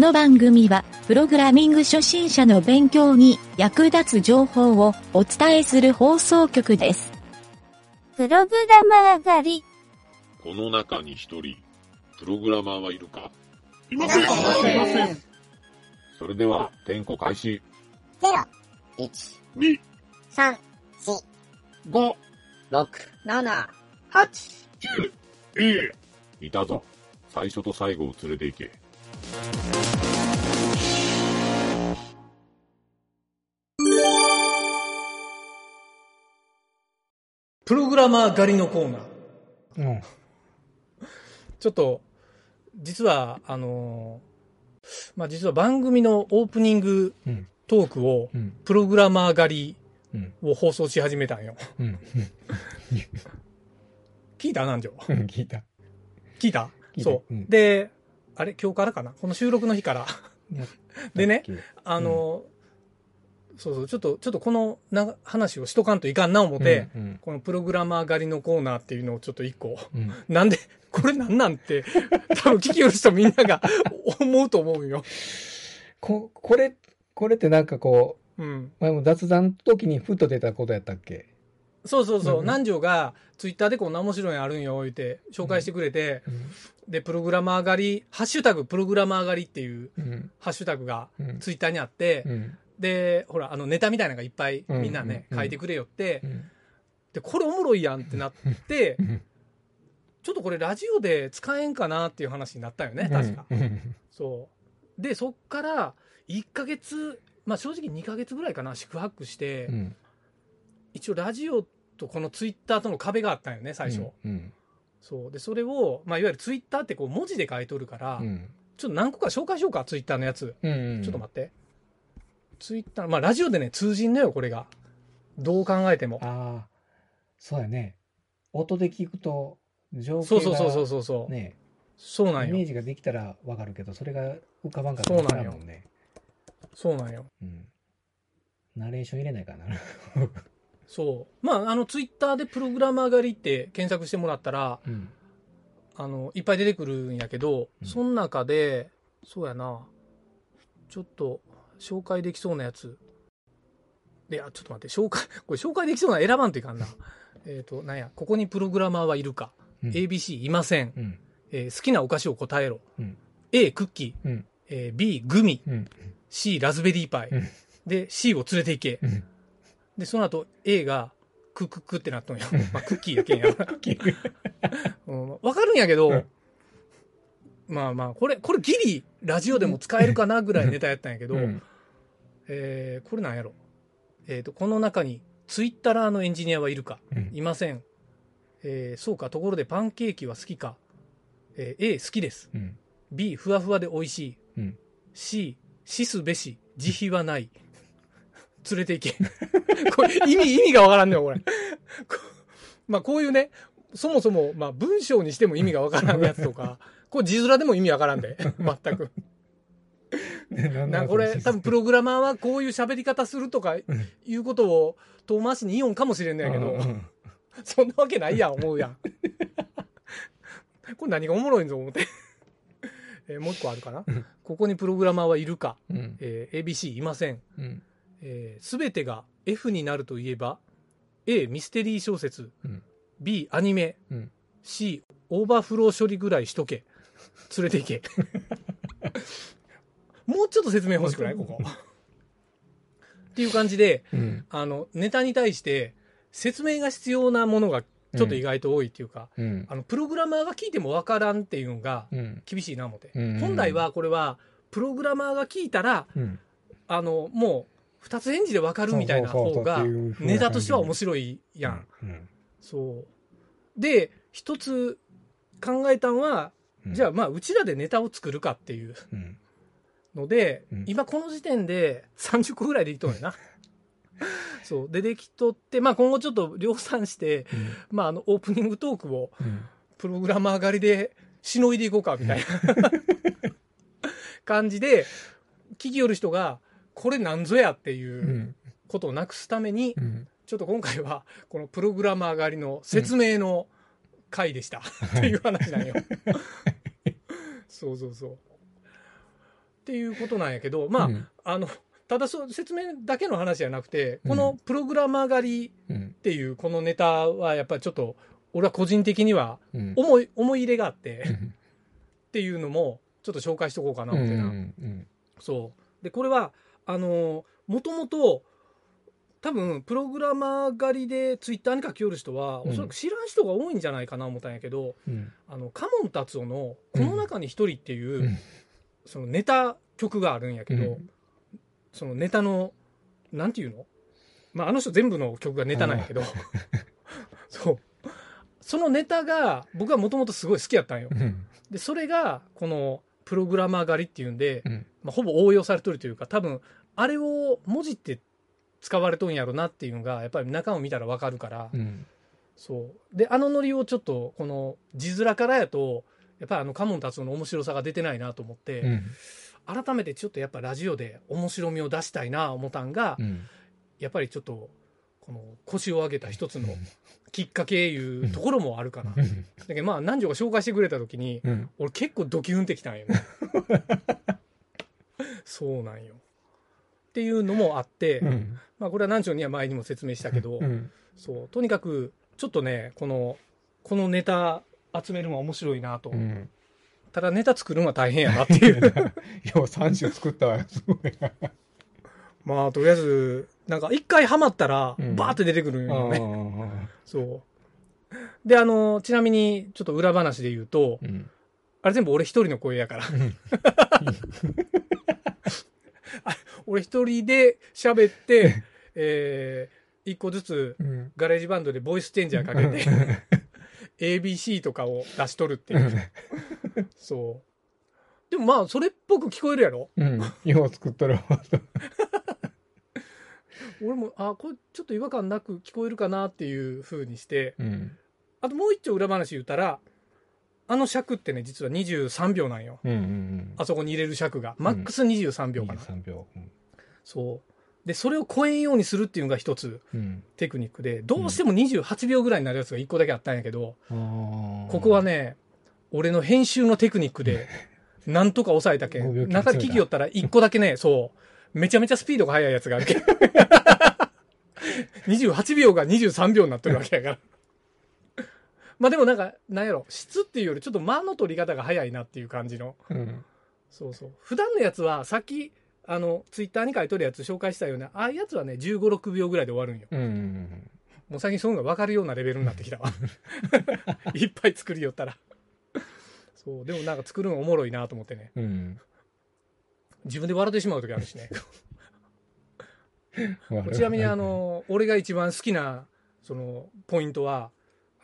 [0.00, 7.12] この番組は、プログラミング初心者の勉強に役立つ情報をお伝えする放送局です。
[8.16, 9.64] プログラマー狩り。
[10.42, 11.54] この中に一人、
[12.18, 13.30] プログラマーはいるか？
[13.90, 14.22] いません。
[14.22, 14.24] い
[14.78, 15.22] ません。
[16.18, 17.60] それでは、点呼開始。
[18.22, 19.80] 0、1、2、
[20.34, 20.56] 3、
[21.04, 22.14] 4、5、
[22.70, 22.88] 6、
[23.26, 23.68] 7、
[24.10, 24.66] 8。
[25.56, 25.92] 9、
[26.40, 26.82] いたぞ。
[27.28, 28.70] 最初と最後を連れて行け。
[37.70, 39.00] プログラマー狩りのコーナー。
[39.78, 40.02] うん。
[41.60, 42.00] ちょっと、
[42.74, 47.46] 実は、あのーまあ、実は番組のオープニングうん。
[47.68, 48.56] トークを、うん。
[48.64, 49.76] プログラマー狩
[50.12, 50.34] うん。
[50.42, 51.54] りを放送し始めたんよ。
[51.78, 51.98] うん。
[54.36, 54.62] 聞いた？
[54.62, 54.90] 南條。
[55.08, 55.26] うん。
[55.26, 55.62] 聞いた。
[56.40, 56.70] 聞いた？
[56.96, 57.92] 聞いたそう、うんで、
[58.34, 58.56] あれ？
[58.60, 59.12] 今日からかな？
[59.12, 60.06] この収録の日から。
[61.14, 61.44] でね、
[61.84, 62.59] あのー
[63.56, 70.12] そうそう、ちょっと、ちょっとこのな話をしとかんといかんな思って、うんうんこのプログラマー狩りのコーナーっていうのをちょっと一個、うん。
[70.28, 70.58] なんで、
[70.90, 71.84] これなんなんて、
[72.42, 73.60] 多分聞きよる人みんなが
[74.20, 75.02] 思うと思うよ。
[76.00, 76.76] こ、これ、
[77.14, 78.64] これってなんかこうん。
[78.64, 81.26] う、前も雑談の時にふっと出たことやったっけ？
[81.84, 86.22] そうそうそう、うん南條がツイッターでこんな面白いのあるんよ、言って紹介してくれて、
[86.88, 90.30] で、プログラマー狩り、ハッシュタグプログラマー狩りっていううん。
[90.40, 91.38] ハッシュタグがうん。
[91.38, 92.58] ツイッターにあって、うん。
[92.80, 96.50] で、ほら、あのネタみたいなのがいっぱいうんみんなね、うん書いてくれよって、うん。
[97.12, 98.32] で、これおもろいやんってなっ
[98.66, 99.22] てう、ん。
[100.22, 103.46] ちょっとこれラジオで使えんかなっていう話になったよね、確か。
[103.50, 103.94] うん。
[104.10, 104.48] そ
[104.98, 105.02] う。
[105.02, 105.94] で、そっから
[106.28, 109.96] 1ヶ月、まあ正直2ヶ月ぐらいかな、宿泊して、うん。
[110.94, 111.64] 一応ラジオ
[111.96, 114.10] とこのツイッターとの壁があったんよね、最初。
[114.24, 114.52] うん。
[115.00, 115.30] そう。
[115.30, 118.48] で、それを、まあいわゆるツイッターってこう文字で書いとるから、うん。
[118.76, 120.54] ちょっと何個か紹介しようか、ツイッターのやつ。
[120.62, 121.02] うん。
[121.02, 121.50] ちょっと待って。
[122.60, 124.66] ツイッター、まあラジオでね、通じんのよ、これが。
[125.38, 126.20] どう考えても。
[126.22, 126.68] ああ、
[127.38, 127.96] そうやね。
[128.52, 129.58] 音で聞くと、
[129.92, 131.32] 情景そうそうそうそうがそうそう。
[131.32, 131.56] ね、
[131.96, 132.54] そうなんよ。
[132.54, 135.86] イメージができたらわかるけど、それが浮かばんかったらそうなんよわからもんね。
[136.74, 137.26] そうなんよ。
[137.42, 137.66] うん。
[138.76, 139.66] ナレーション入れないかな。
[140.86, 141.46] そう。
[141.46, 145.08] まあ、あの、ツイッターでプログラマー狩りって検索してもらったら、うん。
[145.94, 148.90] あの、いっぱい出てくるんやけど、うんその中で、
[149.24, 149.86] そうやな、
[150.88, 151.40] ちょっと、
[151.80, 152.96] 紹介できそうなやつ。
[154.30, 156.86] いや、ちょっと待って、紹介、 これ紹介できそうなの選ばんといかんな。
[157.46, 159.52] えっと、なんや、ここにプログラマーはいるか。
[159.82, 160.92] うん ABC いません。
[160.96, 161.18] うん。
[161.52, 162.80] えー好きなお菓子を答えろ。
[162.98, 163.16] うん
[163.50, 164.28] A クッキー。
[164.28, 164.46] うん。
[164.68, 165.62] えー B グミ。
[165.66, 165.88] うん。
[166.28, 167.28] C ラズベリーパイ。
[167.30, 167.48] うん
[167.86, 168.98] で、C を連れて行け。
[169.02, 169.24] うん。
[169.96, 171.12] で、その後 A が
[171.54, 172.46] クックックってなっとんよ。
[172.74, 173.46] まあ、クッキーやけんや。
[175.08, 176.26] うんわかるんやけど、うん
[177.70, 181.62] まあまあ、これ、これギリラジオでも使えるかなぐらいネタやったんやけど、うん
[182.48, 183.52] えーこれなんやろ？
[184.26, 186.98] えっ、と、この中にツイッターのエンジニアはいるか？
[187.14, 187.82] うんいません。
[188.64, 190.76] えーそうか、ところでパンケーキは好きか？
[191.56, 192.50] えー A 好きです。
[192.54, 192.76] うん。
[193.12, 194.38] B ふわふわで美味しい。
[194.58, 194.78] うん
[195.14, 197.50] C しすべし、慈悲はない。
[198.70, 199.16] 連れて行け。
[199.96, 201.38] これ意味、意味がわからんねよ、これ。
[201.38, 201.44] こ
[202.86, 203.50] まあこういうね、
[203.94, 206.78] そもそも、まあ文章にしても意味がわからんやつとか、
[207.10, 209.10] これ字面でも意味わからんで、 全く。
[210.50, 213.84] なんかこれ、多分プログラマーはこういう喋り方するとかい
[214.36, 217.06] うことを遠回しに言おんかもしれんのやけど、うん
[217.64, 218.96] そんなわけないやん、思うやん。
[220.96, 222.06] これ何がおもろいんぞ、思って。
[223.28, 224.04] えーもう一個あるかな？
[224.42, 225.76] ここにプログラマーはいるか。
[225.88, 226.16] うん。
[226.20, 227.40] えー ABC いません。
[227.58, 227.82] うん。
[228.60, 230.58] す、べ、てが F になるといえば、
[231.26, 232.82] A ミステリー小説、うん
[233.20, 234.30] B アニメ、うん
[234.62, 236.84] C オーバーフロー処理ぐらいしとけ。
[237.56, 238.02] 連れて行け。
[240.26, 241.34] もうちょっと説明欲しくない？
[241.34, 241.58] ここ。
[241.62, 244.44] っていう感じで、うん。
[244.50, 245.94] あの、ネタに対して
[246.32, 249.66] 説明が必要なものがちょっと意外と多いっていうか、うん。
[249.68, 252.42] あの、プログラマーが聞いてもわからんっていうのがうん。
[252.44, 253.10] 厳しいな思って。
[253.14, 254.38] うん本来はこれは、
[254.70, 256.38] プログラマーが聞いたら、うん。
[256.86, 261.86] あの、もう、二つ返事でわかるみたいな方がネタとしては面白いやん。
[262.60, 263.06] そう。
[263.76, 264.98] で、一つ
[265.60, 266.52] 考えたんは、
[266.86, 269.36] うんじゃあまあ、うちらでネタを作るかっていううん。
[270.14, 273.34] ので、うん今この時点で30個ぐらいできとんやな。
[274.64, 274.90] そう。
[274.90, 277.46] で、できとって、まあ今後ちょっと量産して、
[277.90, 279.64] まああの、オープニングトークをうん。
[279.98, 282.44] プログラマー狩りでしのいでいこうかみたいな
[284.46, 285.04] 感じで、
[285.74, 286.58] 聞きよる人が、
[286.94, 288.54] これなんぞやっていううん
[288.88, 290.26] ことをなくすために、うん。
[290.46, 293.66] ちょっと今回は、このプログラマー狩りの説明の
[294.30, 294.78] 回でした。
[294.78, 295.94] っていう話なんよ。
[297.68, 298.30] そうそうそう。
[298.32, 298.36] っっ
[299.84, 301.68] ていうことなんやけど、まあ、うんあの、
[302.06, 308.16] ただそう説明だけの話じゃなくて、このプログラマー狩りうんっていうこのネタはやっぱりちょっと、
[308.52, 311.54] 俺は個人的にはうん思い、思い入れがあって、っうん
[312.32, 314.44] ていうのもちょっと紹介しとこうかな、うん思ってな。
[314.44, 315.06] うん
[315.40, 316.04] そう。
[316.04, 316.52] で、これは、
[316.86, 318.42] あの、もともと、
[319.40, 322.70] 多分、プログラマー狩りでツイッターに書き寄る人は、うん。
[322.70, 325.32] おそらく知らん人が多いんじゃないかな思ったんやけど、うん。
[325.48, 328.38] あの、カモン達夫の、この中に一人っていう、うん。
[329.06, 331.10] そのネタ曲があるんやけど、うん。
[331.92, 332.72] そのネタの、
[333.32, 333.86] なんていうの？
[334.52, 336.22] まあ、あの人全部の曲がネタなんやけど、
[337.48, 337.78] そう。
[338.60, 341.08] そのネタが、僕はもともとすごい好きやったんよ。
[341.10, 341.46] うん。
[341.70, 344.86] で、それが、この、プログラマー狩りっていうんで、うん。
[345.02, 346.60] まあ、ほぼ応用されとるというか、多分、
[346.96, 348.20] あれを文字って
[348.80, 352.06] 使われとんやろなっていうのが、やっぱり中を見たらわかるから、うん
[352.60, 353.16] そう。
[353.16, 356.04] で、あのノリをちょっと、この字面からやと、
[356.40, 359.02] やっぱりあのカモン達夫の面白さが出てないなと思って、うん
[359.66, 363.46] 改めてちょっとやっぱラジオで面白みを出したいな思ったんが、うん
[363.98, 364.68] やっぱりちょっと、
[365.20, 366.68] この腰を上げた一つの
[367.32, 369.14] きっかけいうところもあるかな。
[369.14, 373.22] だけどまあ、南條が紹介してくれた時に、うん俺結構ドキュンってきたんよね。
[375.44, 376.14] そうなんよ。
[377.10, 383.36] っていうのもあって、うんまあこれは南條には前にも説明したけど、うんそう、とにかく、ちょっとね、この、
[383.82, 384.62] このネタ
[385.04, 386.10] 集めるのは面白いなと。
[386.10, 386.48] うん
[387.12, 388.80] ただネタ作るのは大変やなっていう。
[388.86, 391.32] よう3種作ったわすごいな
[392.44, 396.20] まあとりあえず、なんか一回ハマったら、うんバーって出てくるんよね。
[396.20, 397.42] あそう。
[398.46, 401.00] で、あの、ちなみに、ちょっと裏話で言うと、
[401.82, 403.04] あれ全部俺一人の声やから。
[406.70, 408.62] あ俺一人で喋って、
[408.94, 411.12] えー、一個ずつうん。
[411.16, 412.84] GarageBand でボイスチェンジャーかけて、
[414.20, 416.10] ABC とかを出しとるっていう。
[416.96, 418.30] そう。
[418.30, 419.90] でもまあ、それっぽく聞こえるやろ？
[419.96, 420.20] うん。
[420.44, 421.24] よう作っとるわ
[423.82, 427.96] 俺も、あ、これちょっと違和感なく聞こえるかなっていう風にして、うん。
[428.40, 429.80] あともう一丁裏話言ったら、
[430.68, 432.78] あの尺ってね、実は23秒なんよ。
[432.84, 434.54] うんうんあそこに入れる尺が。
[434.58, 435.80] マックス23秒かな。
[435.80, 436.26] 3秒。
[436.36, 436.50] うん
[437.04, 437.50] そう。
[437.86, 445.36] で、それを超えんようにするっていうのが一つうんテクニックで、どうしても28秒ぐらいになるやつが一個だけあったんやけど、ここはね、
[445.90, 447.48] 俺の編集のテクニックで、
[448.06, 449.28] なんとか抑えたけ5秒ん。
[449.30, 451.12] 中で聞きよったら一個だけね、 そ
[451.54, 453.02] う、めちゃめちゃスピードが速いやつがあるけん。
[455.06, 457.18] 28秒が23秒になってるわけやから。
[458.78, 462.76] まあでもなんか、なんやろ、質っていうよりちょっと間の取り方が早いなっていう感じの。
[462.88, 463.24] うん
[463.70, 464.12] そうそう。
[464.20, 465.52] 普段のやつは、さっき、
[465.86, 469.88] あの、ツイッターに書いとるやつ紹介したような、ああいうやつはね、15、6秒ぐらいで終わるんよ。
[469.90, 470.70] うんうん
[471.08, 472.92] もう最近そういうのが分かるようなレベルになってきたわ。
[474.14, 475.18] いっぱい作りよったら。
[476.36, 478.30] そう、でもなんか作るのおもろいなと思ってね。
[478.36, 478.80] うん
[480.04, 481.28] 自分で笑ってしまう時あるしね。
[483.50, 485.84] うんちなみにあの、俺が一番好きな、
[486.22, 487.50] その、ポイントは、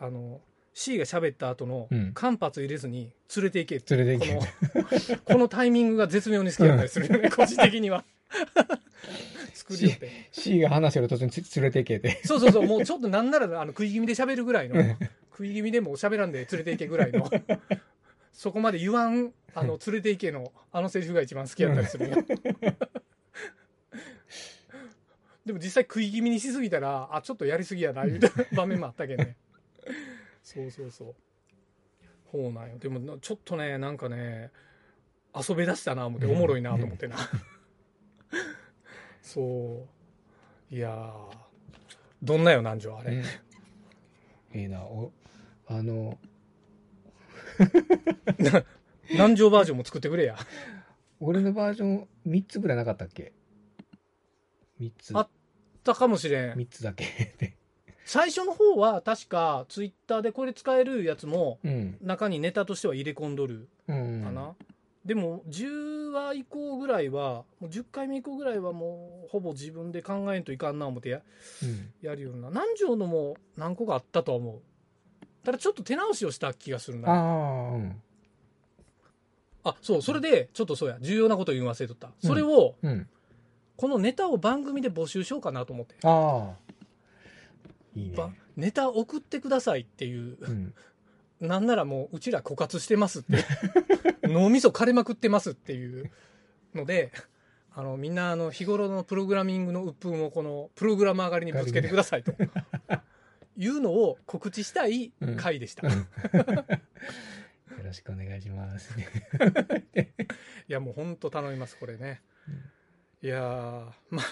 [0.00, 0.40] あの、
[0.78, 2.12] C が喋った後のうん。
[2.12, 3.96] 間髪入れずに連れて行けって。
[3.96, 8.04] 連れて行この、 このタイミングが絶妙に好きだったりするよね、 個人的には。
[9.54, 10.28] 作りよって。
[10.32, 12.20] C が話してる途中につ連れて行けて。
[12.26, 14.76] そうそうそう、もうちょっとなんならあの食い気味で喋るぐらいの、
[15.30, 17.30] 食い気味でも喋らんで連れて行けぐらいの、
[18.34, 22.16] そこまで言わん、あの、連れて行けの、あのセリフが一番好きやったりするよ。
[25.46, 28.20] でも実際食い気味にしすぎたら、あ、ちょっとやりすぎやな、いう
[28.52, 29.36] 場面もあったけどね。
[30.46, 31.14] そうそうそう。
[32.30, 32.78] そうなんよ。
[32.78, 34.52] でもな、ちょっとね、なんかね、
[35.34, 37.16] 遊び出したな、思って、おもろいなと思ってな。
[39.20, 39.88] そ
[40.70, 40.74] う。
[40.74, 41.36] いやー、
[42.22, 43.24] どんなよ、南條、あれ。
[44.54, 45.12] いいなお
[45.66, 46.16] あの
[49.10, 50.36] 南條バージョンも作ってくれや。
[51.18, 53.32] 俺のバージョン3つぐらいなかったっけ
[54.78, 55.28] ？3つあっ
[55.82, 56.56] たかもしれん。
[56.56, 57.56] 3つだけで
[58.06, 64.54] 最初の方は確かツイッターでこれ使えるやつもうん中にネタとしては入れ込んどるうんかな。
[65.04, 71.10] でも10話以降ぐらいは、もう10回目以降ぐらいはもうほぼ自分で考えんといかんな思って
[72.02, 72.48] やるような。
[72.48, 74.60] 南條のも何個かあったとは思う。
[75.44, 77.06] ただちょっと手直しをした気がするな。
[79.62, 82.10] あそう、それで、ちょっとそうや、重要なこと言い忘れとった。
[82.20, 83.08] それを、うん
[83.76, 85.94] このネタを番組で募集しようかなと思って。
[86.02, 86.75] ああ
[87.96, 88.16] いいね。
[88.16, 90.74] ばネタ送ってくださいっていう、うん。
[91.40, 93.44] なんならもううちら枯渇してますって、
[94.28, 96.10] 脳みそ枯れまくってますっていう
[96.74, 97.12] ので、
[97.72, 102.32] あのみんなあの日頃のプログラミングの鬱憤をこのプログラマー狩りにぶつけてくださいと。
[103.58, 105.88] いうのを告知したい回でした。
[105.88, 105.96] 偉
[107.86, 108.94] ろしくお願いします。
[110.68, 112.20] いやもうほんと頼みますこれね、
[113.22, 114.26] いやーまあ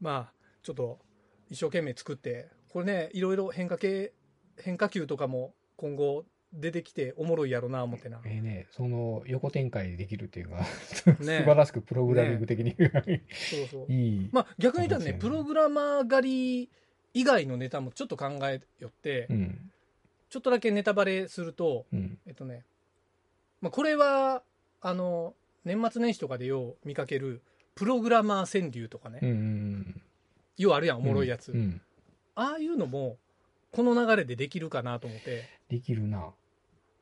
[0.00, 1.00] まあちょっと
[1.48, 4.12] 一生懸命作ってこれねいろいろ変化系
[4.58, 10.66] 変化球とかも今後出てきておもろいやろな思ってなええね、その横展開できるっていうのが、ね
[11.04, 14.28] 素晴らしくプログラミング的に、そうそう いい。
[14.32, 16.70] まあ逆に言ったらねプログラマー狩り
[17.14, 19.70] 以外のネタもちょっと考えよって、うん。
[20.28, 22.18] ちょっとだけネタバレするとうん。
[22.26, 22.64] えっとね、
[23.60, 24.42] まあ、これは
[24.80, 27.42] あの年末年始とかでよう見かける
[27.74, 30.02] プログラマー川柳とかね、うんうん
[30.56, 31.06] ようあるやんおうん。
[31.06, 31.80] もろいやつ、うんうん。
[32.36, 33.16] ああいうのも
[33.72, 35.48] この流れでできるかなと思って。
[35.68, 36.30] できるな。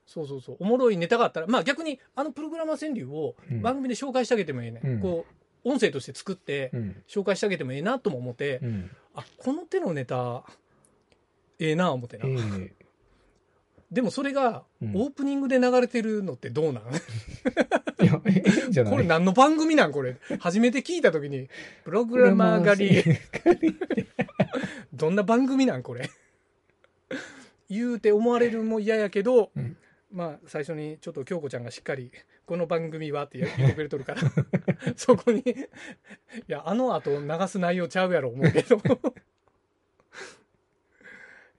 [0.06, 0.56] そうそうそう。
[0.60, 3.62] おもろいネタがあったらまあ逆にあのプログラマー川柳をうん。
[3.62, 5.00] 番組で紹介してあげてもええね、うん。
[5.00, 5.26] こ
[5.64, 7.02] う音声として作ってうん。
[7.06, 8.90] 紹介してあげてもええなとも思って、うん。
[9.14, 10.44] あこの手のネタ
[11.58, 12.83] ええな思ってな、ええ
[13.94, 14.92] でもそれがオうん。
[14.92, 16.86] ープニングで流れてるのってどうなん、い
[18.06, 18.92] や、ええんじゃない。
[18.92, 19.92] これ何の番組なん？
[19.92, 20.16] これ。
[20.40, 21.48] 初めて聞いた時に
[21.84, 23.04] プログラマー狩り。
[24.92, 26.10] どんな番組なんこれ？
[27.70, 29.76] 言うて思われるも嫌やけど、うん。
[30.12, 32.10] まあ最初にちょっと京子ちゃんがしっかり
[32.46, 34.20] 「この番組は」って言ってくれとるから。
[34.96, 35.44] そこにい
[36.48, 38.76] やあの後流す内容ちゃうやろ思うけど。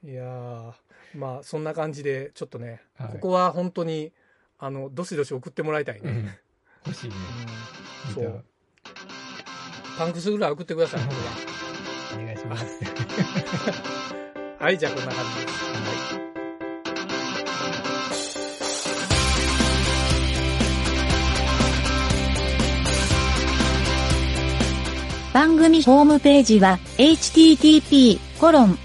[0.04, 0.74] いやー
[1.15, 3.13] まあそんな感じでちょっとね、はい。
[3.13, 4.12] ここは本当に
[4.60, 6.29] あのどしどし送ってもらいたいね、うん。
[6.86, 7.15] 欲しいね。
[8.13, 8.43] そう。
[9.98, 11.01] パンクスぐらい送ってください。
[12.22, 12.65] お願いします。
[14.60, 15.65] はいじゃあこんな感じです。
[25.34, 28.85] 番組ホームページは http://